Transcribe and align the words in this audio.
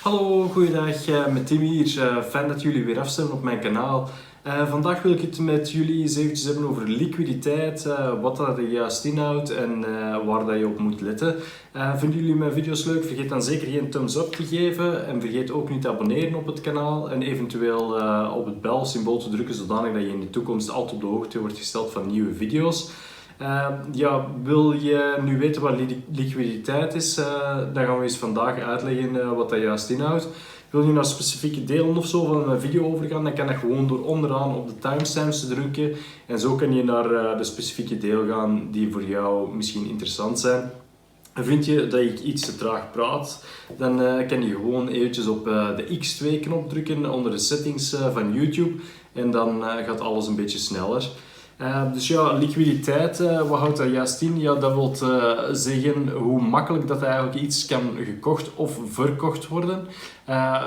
Hallo, 0.00 0.48
goeiedag, 0.48 1.08
uh, 1.08 1.26
met 1.26 1.46
Tim 1.46 1.60
hier. 1.60 1.96
Uh, 1.96 2.22
fijn 2.22 2.48
dat 2.48 2.62
jullie 2.62 2.84
weer 2.84 2.98
afstemmen 2.98 3.34
op 3.34 3.42
mijn 3.42 3.60
kanaal. 3.60 4.10
Uh, 4.46 4.70
vandaag 4.70 5.02
wil 5.02 5.12
ik 5.12 5.20
het 5.20 5.38
met 5.38 5.70
jullie 5.70 6.02
eens 6.02 6.16
eventjes 6.16 6.46
hebben 6.46 6.68
over 6.68 6.88
liquiditeit, 6.88 7.88
wat 8.20 8.36
dat 8.36 8.58
er 8.58 8.68
juist 8.68 9.04
inhoudt 9.04 9.54
en 9.54 9.80
waar 10.26 10.46
dat 10.46 10.58
je 10.58 10.66
op 10.66 10.78
moet 10.78 11.00
letten. 11.00 11.36
vinden 11.96 12.18
jullie 12.18 12.34
mijn 12.34 12.52
video's 12.52 12.84
leuk? 12.84 13.04
Vergeet 13.04 13.28
dan 13.28 13.42
zeker 13.42 13.68
geen 13.68 13.90
thumbs 13.90 14.16
up 14.16 14.32
te 14.32 14.44
geven 14.44 15.06
en 15.06 15.20
vergeet 15.20 15.50
ook 15.50 15.70
niet 15.70 15.82
te 15.82 15.88
abonneren 15.88 16.34
op 16.34 16.46
het 16.46 16.60
kanaal 16.60 17.10
en 17.10 17.22
eventueel 17.22 18.00
op 18.34 18.46
het 18.46 18.60
belsymbool 18.60 19.18
te 19.18 19.28
drukken 19.28 19.54
zodanig 19.54 19.92
dat 19.92 20.02
je 20.02 20.08
in 20.08 20.20
de 20.20 20.30
toekomst 20.30 20.70
altijd 20.70 20.94
op 20.94 21.00
de 21.00 21.06
hoogte 21.06 21.40
wordt 21.40 21.58
gesteld 21.58 21.92
van 21.92 22.06
nieuwe 22.06 22.34
video's. 22.34 22.90
Uh, 23.42 23.68
ja, 23.92 24.26
wil 24.42 24.72
je 24.72 25.16
nu 25.24 25.38
weten 25.38 25.62
wat 25.62 25.80
liquiditeit 26.12 26.94
is, 26.94 27.18
uh, 27.18 27.56
dan 27.72 27.84
gaan 27.84 27.96
we 27.96 28.02
eens 28.02 28.16
vandaag 28.16 28.58
uitleggen 28.58 29.14
uh, 29.14 29.32
wat 29.32 29.50
dat 29.50 29.60
juist 29.60 29.90
inhoudt. 29.90 30.28
Wil 30.70 30.82
je 30.82 30.92
naar 30.92 31.04
specifieke 31.04 31.64
delen 31.64 31.96
of 31.96 32.06
zo 32.06 32.24
van 32.24 32.50
een 32.50 32.60
video 32.60 32.84
overgaan, 32.84 33.24
dan 33.24 33.34
kan 33.34 33.46
dat 33.46 33.56
gewoon 33.56 33.86
door 33.86 34.04
onderaan 34.04 34.54
op 34.54 34.68
de 34.68 34.78
timestamps 34.78 35.40
te 35.40 35.54
drukken. 35.54 35.92
En 36.26 36.38
zo 36.38 36.54
kan 36.56 36.74
je 36.74 36.84
naar 36.84 37.36
de 37.36 37.44
specifieke 37.44 37.98
deel 37.98 38.26
gaan 38.26 38.68
die 38.70 38.92
voor 38.92 39.04
jou 39.04 39.54
misschien 39.54 39.88
interessant 39.88 40.40
zijn. 40.40 40.70
Vind 41.34 41.64
je 41.64 41.86
dat 41.86 42.00
ik 42.00 42.20
iets 42.20 42.46
te 42.46 42.56
traag 42.56 42.90
praat, 42.90 43.44
dan 43.76 43.96
kan 44.26 44.46
je 44.46 44.54
gewoon 44.54 44.88
eventjes 44.88 45.26
op 45.26 45.44
de 45.44 45.98
X2-knop 45.98 46.68
drukken 46.68 47.12
onder 47.12 47.30
de 47.30 47.38
settings 47.38 47.96
van 48.12 48.32
YouTube. 48.32 48.80
En 49.12 49.30
dan 49.30 49.62
gaat 49.62 50.00
alles 50.00 50.26
een 50.26 50.36
beetje 50.36 50.58
sneller. 50.58 51.10
Uh, 51.62 51.92
dus 51.92 52.08
ja, 52.08 52.32
liquiditeit, 52.32 53.20
uh, 53.20 53.48
wat 53.48 53.58
houdt 53.58 53.76
dat 53.76 53.90
juist 53.90 54.22
in? 54.22 54.40
Ja, 54.40 54.54
dat 54.54 54.74
wil 54.74 54.94
uh, 55.02 55.32
zeggen 55.52 56.08
hoe 56.08 56.40
makkelijk 56.40 56.88
dat 56.88 57.02
eigenlijk 57.02 57.34
iets 57.34 57.66
kan 57.66 57.80
gekocht 58.04 58.50
of 58.54 58.78
verkocht 58.90 59.48
worden. 59.48 59.86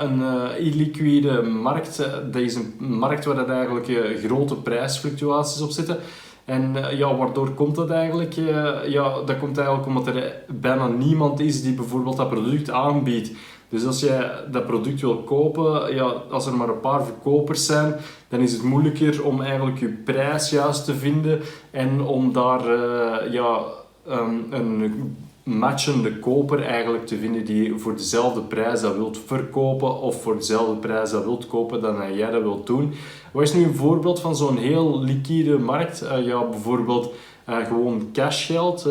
een 0.00 0.22
illiquide 0.58 1.42
markt, 1.42 1.96
dat 2.32 2.42
is 2.42 2.54
een 2.54 2.74
markt 2.78 3.24
waar 3.24 3.34
dat 3.34 3.48
eigenlijk 3.48 4.18
grote 4.24 4.54
prijsfluctuaties 4.54 5.60
op 5.60 5.70
zitten. 5.70 5.98
En 6.44 6.74
ja, 6.96 7.16
waardoor 7.16 7.50
komt 7.50 7.74
dat 7.74 7.90
eigenlijk? 7.90 8.34
ja, 8.86 9.22
dat 9.26 9.38
komt 9.38 9.58
eigenlijk 9.58 9.86
omdat 9.86 10.06
er 10.06 10.34
bijna 10.48 10.86
niemand 10.86 11.40
is 11.40 11.62
die 11.62 11.74
bijvoorbeeld 11.74 12.16
dat 12.16 12.30
product 12.30 12.70
aanbiedt. 12.70 13.30
Dus 13.68 13.86
als 13.86 14.00
jij 14.00 14.30
dat 14.50 14.66
product 14.66 15.00
wil 15.00 15.16
kopen, 15.16 15.94
ja, 15.94 16.04
als 16.30 16.46
er 16.46 16.56
maar 16.56 16.68
een 16.68 16.80
paar 16.80 17.04
verkopers 17.04 17.66
zijn, 17.66 17.94
dan 18.28 18.40
is 18.40 18.52
het 18.52 18.62
moeilijker 18.62 19.24
om 19.24 19.42
eigenlijk 19.42 19.78
je 19.78 19.88
prijs 19.88 20.50
juist 20.50 20.84
te 20.84 20.94
vinden 20.94 21.40
en 21.70 22.00
om 22.00 22.32
daar 22.32 22.68
uh, 22.68 23.32
ja, 23.32 23.58
um, 24.08 24.46
een 24.50 25.16
matchende 25.42 26.18
koper 26.18 26.62
eigenlijk 26.62 27.06
te 27.06 27.16
vinden 27.16 27.44
die 27.44 27.74
voor 27.78 27.96
dezelfde 27.96 28.40
prijs 28.40 28.80
dat 28.80 28.94
wilt 28.94 29.18
verkopen 29.26 30.00
of 30.00 30.22
voor 30.22 30.36
dezelfde 30.36 30.74
prijs 30.74 31.10
dat 31.10 31.24
wilt 31.24 31.46
kopen 31.46 31.82
dan 31.82 32.14
jij 32.14 32.30
dat 32.30 32.42
wilt 32.42 32.66
doen. 32.66 32.92
Wat 33.32 33.42
is 33.42 33.54
nu 33.54 33.64
een 33.64 33.74
voorbeeld 33.74 34.20
van 34.20 34.36
zo'n 34.36 34.56
heel 34.56 35.00
liquide 35.00 35.58
markt? 35.58 36.02
Uh, 36.02 36.26
ja, 36.26 36.44
bijvoorbeeld 36.44 37.12
uh, 37.48 37.66
gewoon 37.66 38.08
cashgeld. 38.12 38.88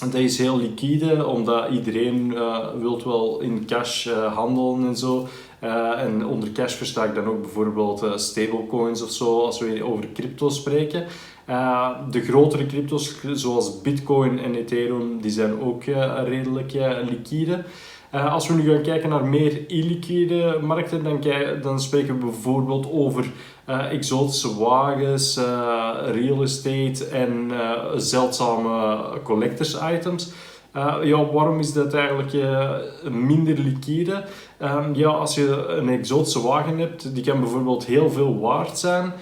Dat 0.00 0.14
is 0.14 0.38
heel 0.38 0.56
liquide, 0.56 1.26
omdat 1.26 1.70
iedereen 1.70 2.32
uh, 2.32 2.58
wilt 2.80 3.04
wel 3.04 3.40
in 3.40 3.66
cash 3.66 4.06
uh, 4.06 4.34
handelen 4.34 4.88
en 4.88 4.96
zo. 4.96 5.28
Uh, 5.64 6.02
en 6.02 6.26
onder 6.26 6.52
cash 6.52 6.74
versta 6.74 7.04
ik 7.04 7.14
dan 7.14 7.26
ook 7.26 7.40
bijvoorbeeld 7.40 8.20
stablecoins 8.20 9.02
of 9.02 9.10
zo, 9.10 9.40
als 9.40 9.58
we 9.58 9.84
over 9.84 10.08
crypto 10.14 10.48
spreken. 10.48 11.06
de 12.10 12.20
grotere 12.20 12.66
crypto's, 12.66 13.16
zoals 13.32 13.80
Bitcoin 13.80 14.38
en 14.38 14.54
Ethereum, 14.54 15.20
die 15.20 15.30
zijn 15.30 15.60
ook 15.60 15.84
redelijk 16.24 16.72
liquide. 17.08 17.64
Als 18.24 18.48
we 18.48 18.54
nu 18.54 18.70
gaan 18.72 18.82
kijken 18.82 19.08
naar 19.08 19.24
meer 19.24 19.70
illiquide 19.70 20.58
markten, 20.62 21.04
dan, 21.04 21.20
dan 21.62 21.80
spreken 21.80 22.18
we 22.18 22.24
bijvoorbeeld 22.24 22.92
over 22.92 23.24
uh, 23.68 23.92
exotische 23.92 24.58
wagens, 24.58 25.38
uh, 25.38 25.90
real 26.12 26.42
estate 26.42 27.06
en 27.06 27.50
zeldzame 27.96 28.98
collectors 29.22 29.78
items. 29.92 30.32
ja, 31.02 31.24
waarom 31.32 31.58
is 31.58 31.72
dat 31.72 31.94
eigenlijk 31.94 32.32
minder 33.10 33.58
liquide? 33.58 34.24
Um, 34.62 34.94
ja, 34.94 35.08
als 35.08 35.34
je 35.34 35.66
een 35.68 35.88
exotische 35.88 36.42
wagen 36.42 36.78
hebt, 36.78 37.14
die 37.14 37.24
kan 37.24 37.40
bijvoorbeeld 37.40 37.84
heel 37.84 38.10
veel 38.10 38.40
waard 38.40 38.78
zijn. 38.78 39.12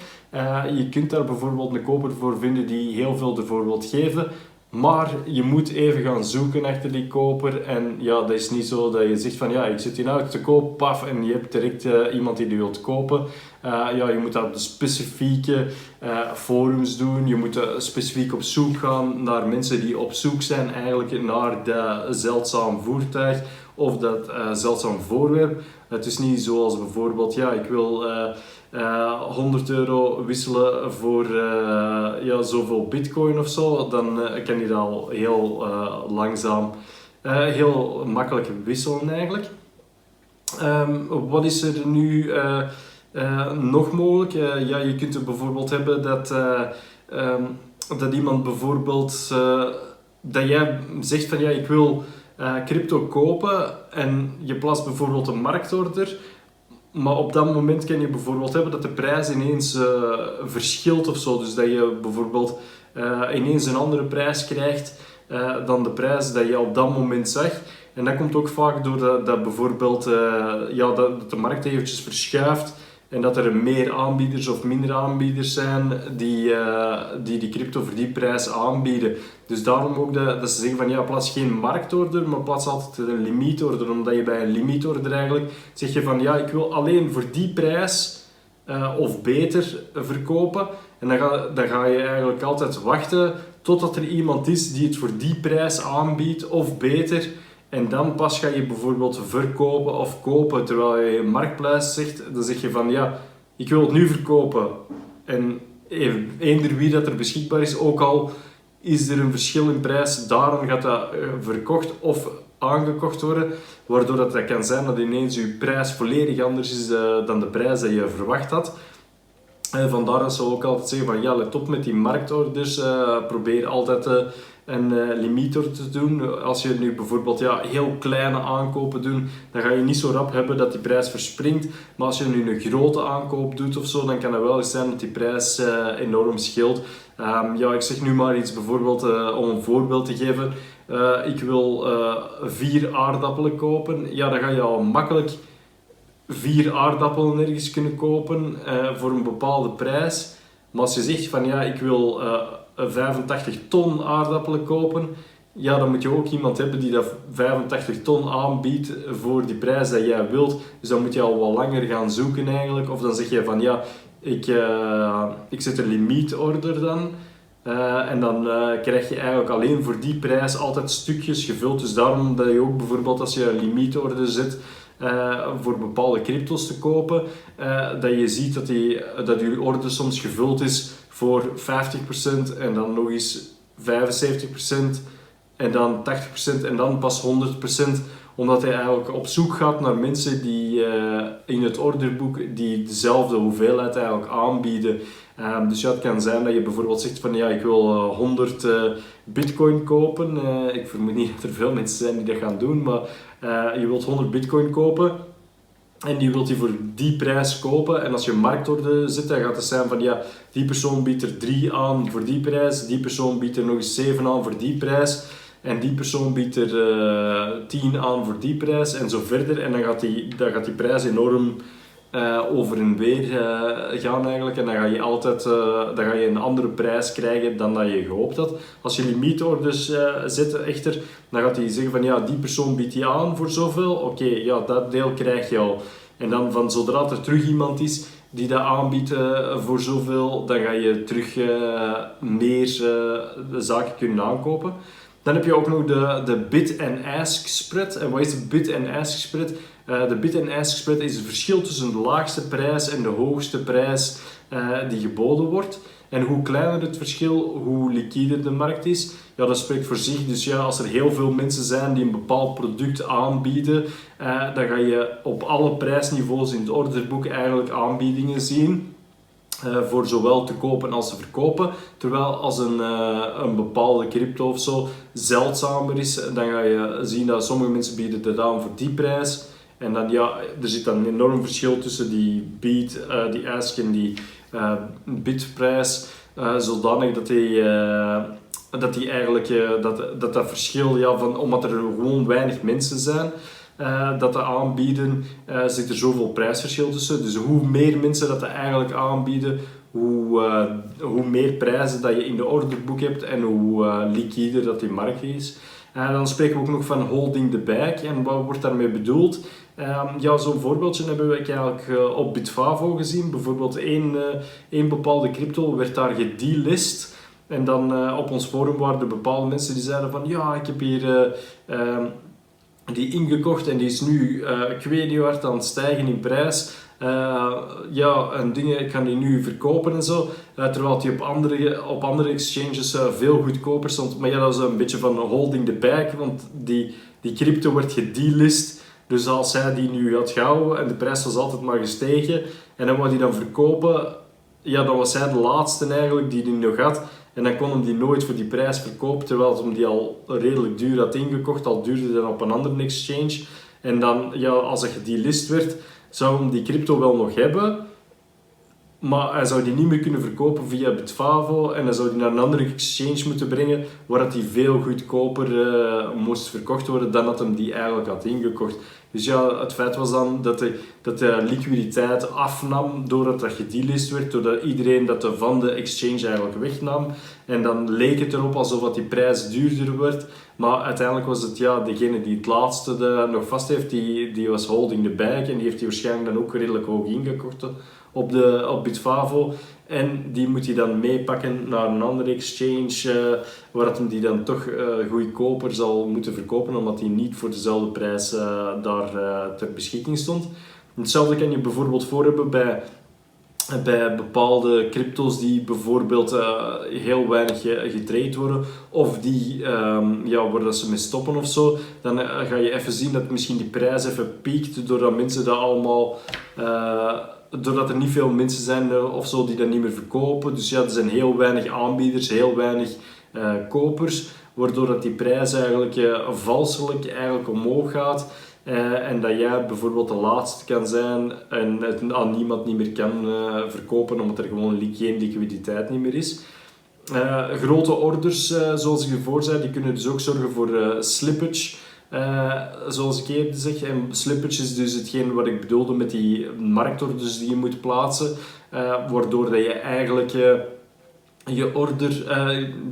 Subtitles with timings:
[0.77, 4.27] je kunt daar bijvoorbeeld een koper voor vinden die heel veel ervoor wilt geven.
[4.75, 7.63] Maar je moet even gaan zoeken achter die koper.
[7.63, 10.29] En ja, dat is niet zo dat je zegt van ja, ik zit hier nou
[10.29, 13.21] te koop, paf, en je hebt direct uh, iemand die die wilt kopen.
[13.65, 15.67] Uh, ja, je moet dat de specifieke
[16.03, 17.27] uh, forums doen.
[17.27, 22.17] Je moet specifiek op zoek gaan naar mensen die op zoek zijn eigenlijk naar dat
[22.17, 23.43] zeldzaam voertuig
[23.75, 25.63] of dat zeldzaam voorwerp.
[25.89, 28.05] Het is niet zoals bijvoorbeeld, ja, ik wil
[28.75, 34.59] uh, eh, 100 euro wisselen voor uh, ja, zoveel bitcoin of zo, dan uh, kan
[34.59, 35.67] je dat al heel
[36.09, 36.71] langzaam,
[37.23, 39.51] heel makkelijk wisselen eigenlijk.
[40.63, 42.33] Um, wat is er nu
[43.61, 44.33] nog mogelijk?
[44.69, 46.35] ja, je kunt er bijvoorbeeld hebben dat,
[47.13, 47.59] um,
[47.99, 49.35] dat iemand bijvoorbeeld,
[50.21, 52.05] dat jij zegt van ja, ik wil
[52.65, 56.17] crypto kopen en je plaatst bijvoorbeeld een marktorder
[56.95, 59.85] maar op dat moment kan je bijvoorbeeld hebben dat de prijs ineens uh,
[60.45, 61.39] verschilt of zo.
[61.39, 62.59] Dus dat je bijvoorbeeld
[62.97, 67.29] uh, ineens een andere prijs krijgt uh, dan de prijs dat je op dat moment
[67.29, 67.51] zag.
[67.95, 70.05] En dat komt ook vaak doordat dat bijvoorbeeld
[70.73, 72.75] ja, dat de markt eventjes verschuift
[73.15, 77.95] en dat er meer aanbieders of minder aanbieders zijn die, uh, die die crypto voor
[77.95, 79.17] die prijs aanbieden.
[79.47, 83.23] Dus daarom ook dat ze zeggen van ja, plaats geen marktorder, maar plaats altijd een
[83.23, 83.91] limietorder.
[83.91, 87.53] Omdat je bij een limietorder eigenlijk zeg je van ja, ik wil alleen voor die
[87.53, 88.23] prijs
[88.69, 90.67] uh, of beter verkopen.
[90.99, 94.97] En dan ga, dan ga je eigenlijk altijd wachten totdat er iemand is die het
[94.97, 97.29] voor die prijs aanbiedt of beter.
[97.75, 100.65] En dan pas ga je bijvoorbeeld verkopen of kopen.
[100.65, 103.21] Terwijl je marktprijs zegt, dan zeg je van ja,
[103.57, 104.69] ik wil het nu verkopen.
[105.25, 105.61] En
[106.39, 108.31] eender wie dat er beschikbaar is, ook al
[108.81, 113.53] is er een verschil in prijs, daarom gaat dat eh, verkocht of aangekocht worden.
[113.87, 117.47] Waardoor dat, dat kan zijn dat ineens je prijs volledig anders is eh, dan de
[117.47, 118.77] prijs die je verwacht had.
[119.73, 122.79] En vandaar dat ze ook altijd zeggen van ja, let op met die marktorders.
[122.79, 124.09] Uh, probeer altijd
[124.65, 126.43] een uh, te doen.
[126.43, 130.33] Als je nu bijvoorbeeld ja, heel kleine aankopen doet, dan ga je niet zo rap
[130.33, 131.69] hebben dat die prijs verspringt.
[131.97, 134.71] Maar als je nu een grote aankoop doet of zo, dan kan het wel eens
[134.71, 136.83] zijn dat die prijs uh, enorm scheelt.
[137.21, 140.53] Um, ja, ik zeg nu maar iets bijvoorbeeld uh, om een voorbeeld te geven.
[141.27, 141.87] ik wil
[142.43, 144.15] vier aardappelen kopen.
[144.15, 145.31] Ja, dan ga je al makkelijk
[146.29, 148.57] vier aardappelen ergens kunnen kopen
[148.97, 150.35] voor een bepaalde prijs.
[150.71, 152.21] Maar als je zegt van ja, ik wil
[152.77, 155.09] 85 ton aardappelen kopen,
[155.57, 159.91] ja, dan moet je ook iemand hebben die dat 85 ton aanbiedt voor die prijs
[159.91, 160.61] dat jij wilt.
[160.81, 162.91] Dus dan moet je al wat langer gaan zoeken eigenlijk.
[162.91, 163.83] Of dan zeg je van ja,
[164.21, 167.11] ik, uh, ik zet een limietorder dan.
[167.67, 171.81] Uh, en dan uh, krijg je eigenlijk alleen voor die prijs altijd stukjes gevuld.
[171.81, 174.59] Dus daarom dat je ook bijvoorbeeld als je een limietorder zet
[175.61, 177.23] voor bepaalde cryptos te kopen,
[178.01, 182.95] dat je ziet dat, die, dat je order soms gevuld is voor 50% en dan
[182.95, 183.49] nog eens
[183.81, 183.85] 75%
[185.57, 186.05] en dan
[186.61, 187.27] 80% en dan pas 100%,
[188.35, 193.37] omdat hij eigenlijk op zoek gaat naar mensen die uh, in het orderboek die dezelfde
[193.37, 195.01] hoeveelheid eigenlijk aanbieden.
[195.41, 198.17] Um, dus ja, het kan zijn dat je bijvoorbeeld zegt van ja, ik wil uh,
[198.17, 198.83] 100 uh,
[199.25, 200.37] bitcoin kopen.
[200.75, 203.01] Ik vermoed niet dat er veel mensen zijn die dat gaan doen, maar
[203.81, 205.24] je wilt 100 bitcoin kopen.
[206.05, 208.05] En die wilt hij voor die prijs kopen.
[208.05, 210.21] En als je marktorde zit, dan gaat het zijn van ja,
[210.53, 212.87] die persoon biedt er 3 aan voor die prijs.
[212.87, 215.23] Die persoon biedt er nog eens 7 aan voor die prijs.
[215.61, 219.63] En die persoon biedt er uh, 10 aan voor die prijs en zo verder.
[219.63, 221.57] En dan gaat die, dan gaat die prijs enorm
[222.15, 224.57] uh, over en weer uh, gaan eigenlijk.
[224.57, 225.55] En dan ga je altijd uh,
[225.95, 228.55] dan ga je een andere prijs krijgen dan dat je gehoopt had.
[228.81, 229.93] Als je limietorders
[230.27, 233.93] zet echter, dan gaat hij zeggen van ja, die persoon biedt die aan voor zoveel.
[233.95, 235.83] Oké, ja, dat deel krijg je al.
[236.17, 239.15] En dan van zodra er terug iemand is die dat aanbiedt
[239.57, 241.37] voor zoveel, dan ga je terug
[242.19, 242.67] meer
[243.59, 244.73] zaken kunnen aankopen.
[245.23, 247.97] Dan heb je ook nog de, de bid and ask spread.
[247.97, 249.53] En wat is de bid and ask spread?
[249.87, 253.09] Uh, de bid and ask spread is het verschil tussen de laagste prijs en de
[253.09, 254.17] hoogste prijs
[254.53, 255.81] uh, die geboden wordt.
[256.09, 259.13] En hoe kleiner het verschil, hoe liquider de markt is.
[259.35, 260.27] Ja, dat spreekt voor zich.
[260.27, 263.85] Dus ja, als er heel veel mensen zijn die een bepaald product aanbieden,
[264.21, 268.95] uh, dan ga je op alle prijsniveaus in het orderboek eigenlijk aanbiedingen zien.
[269.89, 271.71] Voor zowel te kopen als te verkopen.
[271.97, 272.79] Terwijl als een,
[273.45, 278.23] een bepaalde crypto of zo zeldzamer is, dan ga je zien dat sommige mensen bieden
[278.23, 279.45] het aan voor die prijs.
[279.79, 283.79] En dan ja, er zit dan een enorm verschil tussen die bid, uh, die ask
[283.79, 284.15] en die
[285.05, 286.07] bidprijs.
[286.59, 287.63] zodanig dat die,
[288.71, 289.49] dat die eigenlijk
[289.83, 293.33] dat, dat, dat verschil, ja, van, omdat er gewoon weinig mensen zijn,
[293.81, 297.23] uh, dat te aanbieden, uh, zit er zoveel prijsverschil tussen.
[297.23, 299.59] Dus hoe meer mensen dat eigenlijk aanbieden,
[299.91, 300.65] hoe, uh,
[301.01, 305.23] hoe meer prijzen dat je in de orderboek hebt en hoe liquider dat die markt
[305.23, 305.57] is.
[305.95, 308.03] En dan spreken we ook nog van holding the bag.
[308.03, 309.41] En wat wordt daarmee bedoeld?
[309.79, 313.31] Um, ja, zo'n voorbeeldje hebben we eigenlijk op Bitfavo gezien.
[313.31, 314.17] Bijvoorbeeld één,
[314.69, 317.17] één bepaalde crypto werd daar gedelist.
[317.47, 320.81] En dan op ons forum waren er bepaalde mensen die zeiden van ja, ik heb
[320.81, 321.35] hier
[321.67, 322.07] ehm,
[322.93, 324.45] die ingekocht en die is nu
[324.79, 324.85] ik
[325.45, 326.84] aan het stijgen in prijs.
[327.03, 327.53] Uh,
[327.91, 330.29] ja, en dingen, ik kan die nu verkopen en zo.
[330.59, 334.19] Uh, terwijl die op andere, op andere exchanges uh, veel goedkoper stond.
[334.19, 337.93] Maar ja, dat is een beetje van holding the bag, want die, die crypto wordt
[337.93, 338.83] gedelist.
[339.07, 342.43] Dus als hij die nu had gehouden en de prijs was altijd maar gestegen
[342.77, 344.15] en dan wou die dan verkopen,
[344.63, 347.03] ja, dan was hij de laatste eigenlijk die die nog had.
[347.33, 350.79] En dan kon hem die nooit voor die prijs verkopen, terwijl hij die al redelijk
[350.79, 353.43] duur had ingekocht, al duurde dan op een andere exchange.
[353.81, 355.77] En dan, ja, als hij gedelist werd,
[356.15, 357.87] zou hem die crypto wel nog hebben,
[358.99, 362.31] maar hij zou die niet meer kunnen verkopen via Bitfavo en hij zou die naar
[362.31, 367.39] een andere exchange moeten brengen waar die veel goedkoper uh, moest verkocht worden dan dat
[367.39, 368.77] hem die eigenlijk had ingekocht.
[369.11, 374.11] Dus ja, het feit was dan dat de, dat de liquiditeit afnam doordat dat gedelist
[374.11, 377.07] werd, doordat iedereen dat van de exchange eigenlijk wegnam.
[377.45, 380.27] En dan leek het erop alsof dat die prijs duurder werd.
[380.57, 384.49] Maar uiteindelijk was het ja, degene die het laatste de, nog vast heeft, die, die
[384.49, 387.67] was holding the bag en die heeft die waarschijnlijk dan ook redelijk hoog ingekocht
[388.13, 389.53] op, de, op Bitfavo.
[389.87, 394.45] En die moet hij dan meepakken naar een andere exchange, uh, waar hij die dan
[394.45, 399.11] toch uh, goedkoper zal moeten verkopen, omdat hij niet voor dezelfde prijs uh, daar
[399.57, 400.49] ter beschikking stond.
[400.95, 402.83] Hetzelfde kan je bijvoorbeeld voor hebben bij,
[403.83, 406.37] bij bepaalde crypto's die bijvoorbeeld
[406.91, 407.61] heel weinig
[407.93, 411.79] getraind worden, of die um, ja, dat ze mee stoppen of zo.
[412.01, 416.19] Dan ga je even zien dat misschien die prijs even piekt, doordat mensen dat allemaal
[417.61, 420.55] doordat er niet veel mensen zijn eh, of zo die dat niet meer verkopen.
[420.55, 422.91] Dus ja, er zijn heel weinig aanbieders, heel weinig
[423.69, 428.33] kopers, waardoor dat die prijs eigenlijk valselijk eigenlijk omhoog gaat.
[428.65, 432.93] Uh, en dat jij bijvoorbeeld de laatste kan zijn en het aan niemand niet meer
[432.93, 433.13] kan
[433.69, 436.41] verkopen omdat er gewoon geen liquiditeit niet meer is.
[437.53, 441.77] grote orders, zoals ik ervoor zei, die kunnen dus ook zorgen voor slippage.
[442.89, 447.39] Zoals ik eerder zeg, en slippage is dus hetgeen wat ik bedoelde met die marktorders
[447.39, 448.37] die je moet plaatsen,
[449.11, 450.31] waardoor dat je eigenlijk
[451.45, 452.13] je order,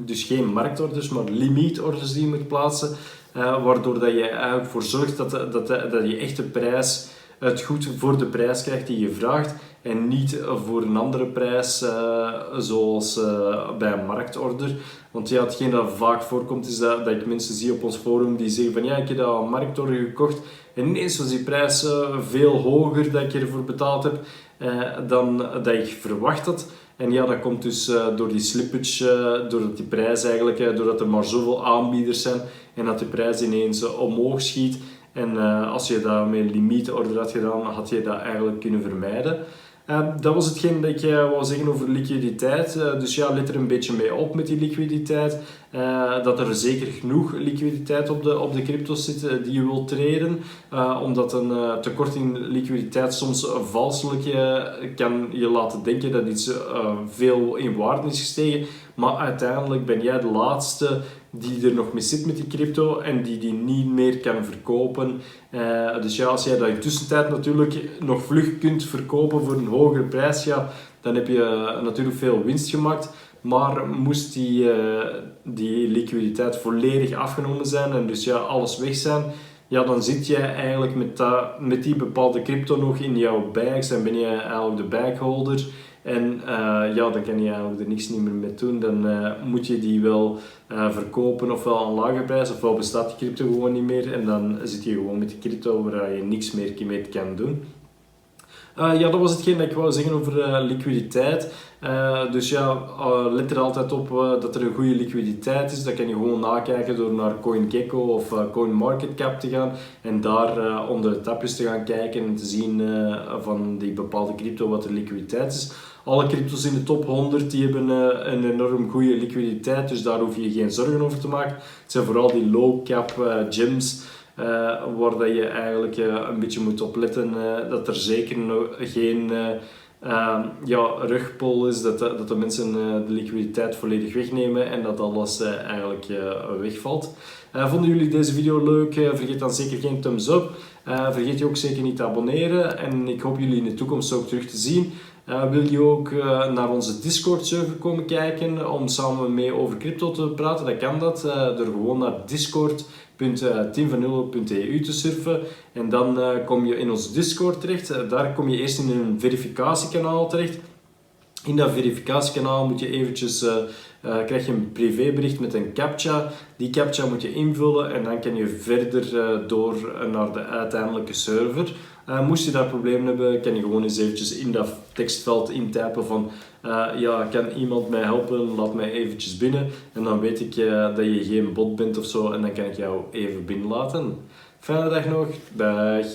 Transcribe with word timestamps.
dus 0.05 0.23
geen 0.23 0.53
marktorders, 0.53 1.09
maar 1.09 1.25
limietorders 1.25 2.13
die 2.13 2.23
je 2.23 2.29
moet 2.29 2.49
plaatsen, 2.49 2.97
waardoor 3.33 3.99
dat 3.99 4.13
je 4.13 4.29
eigenlijk 4.29 4.71
voor 4.71 4.83
zorgt 4.83 5.17
dat, 5.17 5.31
dat, 5.31 5.67
dat 5.67 6.11
je 6.11 6.17
echte 6.17 6.43
prijs 6.43 7.11
het 7.49 7.63
goed 7.63 7.89
voor 7.99 8.19
de 8.19 8.27
prijs 8.27 8.63
krijgt 8.63 8.87
die 8.87 8.99
je 8.99 9.11
vraagt 9.11 9.55
en 9.83 10.09
niet 10.09 10.41
voor 10.67 10.83
een 10.83 10.97
andere 10.97 11.27
prijs 11.27 11.83
uh, 11.83 12.33
zoals 12.59 13.19
uh, 13.19 13.77
bij 13.79 13.93
een 13.93 14.07
marktorder. 14.07 14.71
Want 15.11 15.29
ja, 15.29 15.43
hetgeen 15.43 15.71
dat 15.71 15.91
vaak 15.97 16.23
voorkomt 16.23 16.67
is 16.67 16.79
dat, 16.79 17.05
dat 17.05 17.15
ik 17.15 17.27
mensen 17.27 17.55
zie 17.55 17.73
op 17.73 17.83
ons 17.85 17.97
forum 17.97 18.37
die 18.37 18.49
zeggen 18.49 18.75
van 18.75 18.85
ja, 18.85 18.97
ik 18.97 19.09
heb 19.09 19.17
dat 19.17 19.43
een 19.43 19.49
marktorder 19.49 19.95
gekocht 19.95 20.41
en 20.75 20.87
ineens 20.87 21.19
was 21.19 21.29
die 21.29 21.43
prijs 21.43 21.85
uh, 21.85 22.19
veel 22.29 22.61
hoger 22.61 23.11
dat 23.11 23.23
ik 23.23 23.35
ervoor 23.35 23.65
betaald 23.65 24.03
heb 24.03 24.21
dan 25.09 25.37
dat 25.39 25.67
ik 25.67 25.87
verwacht 26.01 26.47
had. 26.47 26.67
En 26.97 27.13
ja, 27.13 27.27
dat 27.27 27.41
komt 27.41 27.63
dus 27.63 27.85
door 28.17 28.29
die 28.29 28.41
slippage, 28.41 29.47
doordat 29.49 29.77
die 29.77 29.87
prijs 29.87 30.25
eigenlijk, 30.25 30.77
doordat 30.77 31.01
er 31.01 31.09
maar 31.09 31.25
zoveel 31.25 31.65
aanbieders 31.67 32.23
zijn 32.23 32.41
en 32.75 32.85
dat 32.85 32.99
die 32.99 33.09
prijs 33.09 33.43
ineens 33.43 33.85
omhoog 33.85 34.43
schiet. 34.43 34.79
En 35.13 35.37
als 35.67 35.89
je 35.89 36.01
dat 36.01 36.29
met 36.31 36.51
limietorder 36.51 37.19
had 37.19 37.31
gedaan, 37.31 37.63
had 37.63 37.89
je 37.89 38.03
dat 38.03 38.19
eigenlijk 38.19 38.61
kunnen 38.61 38.83
vermijden. 38.83 39.39
Uh, 39.87 40.09
dat 40.21 40.35
was 40.35 40.47
hetgeen 40.47 40.81
dat 40.81 40.91
ik 40.91 41.03
uh, 41.03 41.31
wou 41.31 41.45
zeggen 41.45 41.69
over 41.69 41.89
liquiditeit. 41.89 42.77
Uh, 42.77 43.01
dus 43.01 43.15
ja, 43.15 43.33
let 43.33 43.49
er 43.49 43.57
een 43.57 43.67
beetje 43.67 43.93
mee 43.93 44.15
op 44.15 44.35
met 44.35 44.47
die 44.47 44.59
liquiditeit. 44.59 45.39
Eh, 45.71 46.23
dat 46.23 46.39
er 46.39 46.55
zeker 46.55 46.87
genoeg 46.87 47.33
liquiditeit 47.33 48.11
op 48.11 48.23
de, 48.23 48.39
op 48.39 48.53
de 48.53 48.63
crypto's 48.63 49.05
zit 49.05 49.45
die 49.45 49.53
je 49.53 49.65
wilt 49.65 49.89
treden. 49.89 50.41
omdat 51.03 51.33
een 51.33 51.81
tekort 51.81 52.15
in 52.15 52.39
liquiditeit 52.39 53.15
soms 53.15 53.47
valselijk 53.71 54.23
kan 54.97 55.29
je 55.31 55.49
laten 55.49 55.83
denken 55.83 56.13
dat 56.13 56.27
iets 56.27 56.51
veel 57.09 57.57
in 57.57 57.77
waarde 57.77 58.09
is 58.09 58.19
gestegen. 58.19 58.67
Maar 58.95 59.17
uiteindelijk 59.17 59.87
ben 59.87 60.03
jij 60.03 60.21
de 60.21 60.31
laatste 60.31 61.01
die 61.35 61.67
er 61.67 61.75
nog 61.75 61.93
mee 61.93 62.03
zit 62.03 62.27
met 62.27 62.37
die 62.37 62.47
crypto 62.47 62.99
en 62.99 63.23
die 63.23 63.39
die 63.39 63.53
niet 63.53 63.87
meer 63.87 64.19
kan 64.19 64.45
verkopen. 64.45 65.21
Uh, 65.51 66.03
dus 66.03 66.17
ja, 66.17 66.27
als 66.27 66.45
jij 66.45 66.59
dat 66.59 66.69
in 66.69 66.81
tussentijd 66.81 67.29
natuurlijk 67.29 67.91
nog 68.01 68.23
vlug 68.23 68.59
kunt 68.59 68.85
verkopen 68.85 69.45
voor 69.45 69.55
een 69.55 69.67
hogere 69.67 70.03
prijs, 70.03 70.45
ja, 70.45 70.69
dan 71.01 71.15
heb 71.15 71.27
je 71.27 71.43
eh, 71.43 71.83
natuurlijk 71.83 72.17
veel 72.17 72.45
winst 72.45 72.71
gemaakt. 72.71 73.11
Maar 73.41 73.87
moest 73.87 74.33
die, 74.33 74.63
uh, 74.63 75.05
die 75.45 75.89
liquiditeit 75.89 76.57
volledig 76.57 77.13
afgenomen 77.13 77.67
zijn 77.67 77.93
en 77.93 78.07
dus 78.07 78.25
ja, 78.25 78.37
alles 78.37 78.79
weg 78.79 78.95
zijn, 78.95 79.25
ja, 79.69 79.85
dan 79.85 80.03
zit 80.03 80.27
jij 80.27 80.55
eigenlijk 80.55 80.95
met, 80.95 81.17
dat, 81.17 81.61
met 81.61 81.83
die 81.83 81.97
bepaalde 81.97 82.43
crypto 82.43 82.77
nog 82.77 82.99
in 82.99 83.19
jouw 83.19 83.51
bags 83.51 83.91
en 83.91 84.03
ben 84.05 84.19
je 84.19 84.27
eigenlijk 84.27 84.77
de 84.77 84.83
bagholder. 84.83 85.65
En 86.03 86.41
uh, 86.45 86.95
ja, 86.95 87.11
dan 87.11 87.23
kan 87.23 87.43
je 87.43 87.49
eigenlijk 87.51 87.81
er 87.81 87.89
niks 87.89 88.09
niet 88.09 88.21
meer 88.21 88.33
mee 88.33 88.55
doen. 88.55 88.81
Dan 88.81 89.07
uh, 89.07 89.31
moet 89.45 89.67
je 89.67 89.79
die 89.79 90.01
wel 90.01 90.39
uh, 90.73 90.91
verkopen 90.91 91.51
ofwel 91.51 91.87
aan 91.87 91.93
lage 91.93 92.23
prijs, 92.23 92.51
ofwel 92.51 92.75
bestaat 92.75 93.09
die 93.09 93.17
crypto 93.17 93.53
gewoon 93.53 93.73
niet 93.73 93.83
meer. 93.83 94.13
En 94.13 94.25
dan 94.27 94.59
zit 94.63 94.85
je 94.85 94.93
gewoon 94.93 95.19
met 95.19 95.29
die 95.29 95.39
crypto 95.39 95.83
waar 95.83 96.13
je 96.13 96.23
niks 96.23 96.53
meer 96.53 96.75
mee 96.87 97.01
kan 97.01 97.37
doen. 97.37 97.65
Ja, 98.77 99.11
dat 99.11 99.21
was 99.21 99.33
hetgeen 99.33 99.59
dat 99.59 99.67
ik 99.67 99.77
wou 99.77 99.93
zeggen 99.93 100.13
over 100.13 100.63
liquiditeit. 100.63 101.55
Dus 102.31 102.49
ja, 102.49 102.79
let 103.31 103.51
er 103.51 103.59
altijd 103.59 103.93
op 103.93 104.09
dat 104.41 104.55
er 104.55 104.63
een 104.63 104.75
goede 104.75 104.95
liquiditeit 104.95 105.73
is. 105.73 105.85
Dat 105.85 105.95
kan 105.95 106.09
je 106.09 106.13
gewoon 106.13 106.41
nakijken 106.41 106.97
door 106.97 107.13
naar 107.13 107.41
CoinGecko 107.41 107.99
of 107.99 108.51
CoinMarketCap 108.53 109.41
te 109.41 109.49
gaan 109.49 109.73
en 110.01 110.21
daar 110.21 110.89
onder 110.89 111.11
de 111.11 111.21
tapjes 111.21 111.57
te 111.57 111.65
gaan 111.65 111.85
kijken 111.85 112.25
en 112.25 112.37
te 112.37 112.47
zien 112.47 112.83
van 113.41 113.79
die 113.79 113.93
bepaalde 113.93 114.35
crypto 114.35 114.69
wat 114.69 114.83
de 114.83 114.93
liquiditeit 114.93 115.53
is. 115.53 115.73
Alle 116.05 116.27
cryptos 116.27 116.65
in 116.65 116.75
de 116.75 116.83
top 116.83 117.05
100 117.05 117.51
die 117.51 117.63
hebben 117.63 117.89
een 118.33 118.53
enorm 118.53 118.91
goede 118.91 119.17
liquiditeit, 119.17 119.89
dus 119.89 120.03
daar 120.03 120.19
hoef 120.19 120.37
je 120.37 120.53
geen 120.53 120.71
zorgen 120.71 121.01
over 121.03 121.21
te 121.21 121.29
maken. 121.29 121.55
Het 121.83 121.93
zijn 121.93 122.05
vooral 122.05 122.33
die 122.33 122.51
low 122.51 122.85
cap 122.85 123.13
gems 123.51 124.03
uh, 124.39 124.45
waar 124.99 125.19
dat 125.19 125.35
je 125.35 125.47
eigenlijk 125.47 125.97
een 125.97 126.39
beetje 126.39 126.61
moet 126.61 126.81
opletten 126.81 127.33
dat 127.71 127.89
er 127.89 127.95
zeker 127.95 128.37
geen 128.79 129.31
ehm, 130.01 130.43
ja, 130.65 130.87
rugpol 131.01 131.69
is, 131.69 131.83
dat, 131.83 131.99
dat 131.99 132.29
de 132.29 132.37
mensen 132.37 132.73
de 133.07 133.13
liquiditeit 133.13 133.77
volledig 133.77 134.15
wegnemen 134.15 134.71
en 134.71 134.83
dat 134.83 135.01
alles 135.01 135.41
eigenlijk 135.41 136.07
wegvalt. 136.61 137.15
vonden 137.53 137.91
jullie 137.91 138.09
deze 138.09 138.33
video 138.33 138.65
leuk? 138.65 138.95
vergeet 138.95 139.39
dan 139.39 139.53
zeker 139.53 139.79
geen 139.79 140.01
thumbs 140.01 140.29
up. 140.29 140.51
vergeet 140.85 141.39
je 141.39 141.45
ook 141.45 141.57
zeker 141.57 141.83
niet 141.83 141.97
te 141.97 142.05
abonneren 142.05 142.79
en 142.79 143.09
ik 143.09 143.21
hoop 143.21 143.39
jullie 143.39 143.57
in 143.57 143.65
de 143.65 143.75
toekomst 143.75 144.13
ook 144.13 144.29
terug 144.29 144.47
te 144.47 144.57
zien. 144.57 144.93
Wil 145.25 145.71
je 145.71 145.81
ook 145.81 146.11
naar 146.55 146.71
onze 146.71 147.01
Discord 147.01 147.47
server 147.47 147.75
komen 147.75 148.05
kijken 148.05 148.71
om 148.73 148.89
samen 148.89 149.35
mee 149.35 149.55
over 149.55 149.77
crypto 149.77 150.11
te 150.11 150.29
praten? 150.29 150.67
Dan 150.67 150.79
kan 150.79 150.99
dat 150.99 151.21
door 151.57 151.67
gewoon 151.67 151.99
naar 151.99 152.15
Discord 152.27 152.85
teamvanullo.eu 153.73 154.81
te 154.81 154.93
surfen 154.93 155.41
en 155.73 155.89
dan 155.89 156.19
kom 156.45 156.67
je 156.67 156.77
in 156.77 156.91
ons 156.91 157.13
Discord 157.13 157.61
terecht. 157.61 158.11
Daar 158.11 158.33
kom 158.33 158.49
je 158.49 158.61
eerst 158.61 158.79
in 158.79 158.91
een 158.91 159.21
verificatiekanaal 159.21 160.29
terecht. 160.29 160.59
In 161.45 161.57
dat 161.57 161.71
verificatiekanaal 161.71 162.69
moet 162.69 162.81
je 162.81 162.91
eventjes, 162.91 163.47
krijg 164.01 164.47
je 164.47 164.53
een 164.53 164.73
privébericht 164.73 165.41
met 165.41 165.55
een 165.55 165.73
captcha. 165.73 166.31
Die 166.57 166.71
captcha 166.71 167.07
moet 167.07 167.23
je 167.23 167.33
invullen 167.33 167.93
en 167.95 168.05
dan 168.05 168.21
kan 168.21 168.35
je 168.35 168.47
verder 168.47 169.05
door 169.49 169.75
naar 170.13 170.33
de 170.33 170.45
uiteindelijke 170.45 171.13
server. 171.13 171.73
Uh, 172.09 172.27
moest 172.27 172.45
je 172.45 172.51
daar 172.51 172.67
problemen 172.67 173.07
hebben, 173.07 173.41
kan 173.41 173.55
je 173.55 173.61
gewoon 173.61 173.83
eens 173.83 173.99
eventjes 173.99 174.37
in 174.37 174.53
dat 174.53 174.69
tekstveld 174.93 175.51
intypen 175.51 176.07
van 176.07 176.31
uh, 176.65 176.89
ja, 176.97 177.25
kan 177.31 177.49
iemand 177.51 177.89
mij 177.89 178.03
helpen, 178.03 178.55
laat 178.55 178.75
mij 178.75 178.93
eventjes 178.93 179.37
binnen. 179.37 179.69
En 179.93 180.05
dan 180.05 180.21
weet 180.21 180.41
ik 180.41 180.57
uh, 180.57 180.97
dat 180.97 181.05
je 181.05 181.25
geen 181.25 181.53
bot 181.53 181.77
bent 181.77 181.99
of 181.99 182.05
zo 182.05 182.33
en 182.33 182.41
dan 182.41 182.53
kan 182.53 182.65
ik 182.65 182.77
jou 182.77 183.03
even 183.13 183.45
binnenlaten. 183.45 184.17
Fijne 184.59 184.89
dag 184.89 185.05
nog, 185.05 185.27
dag! 185.53 186.07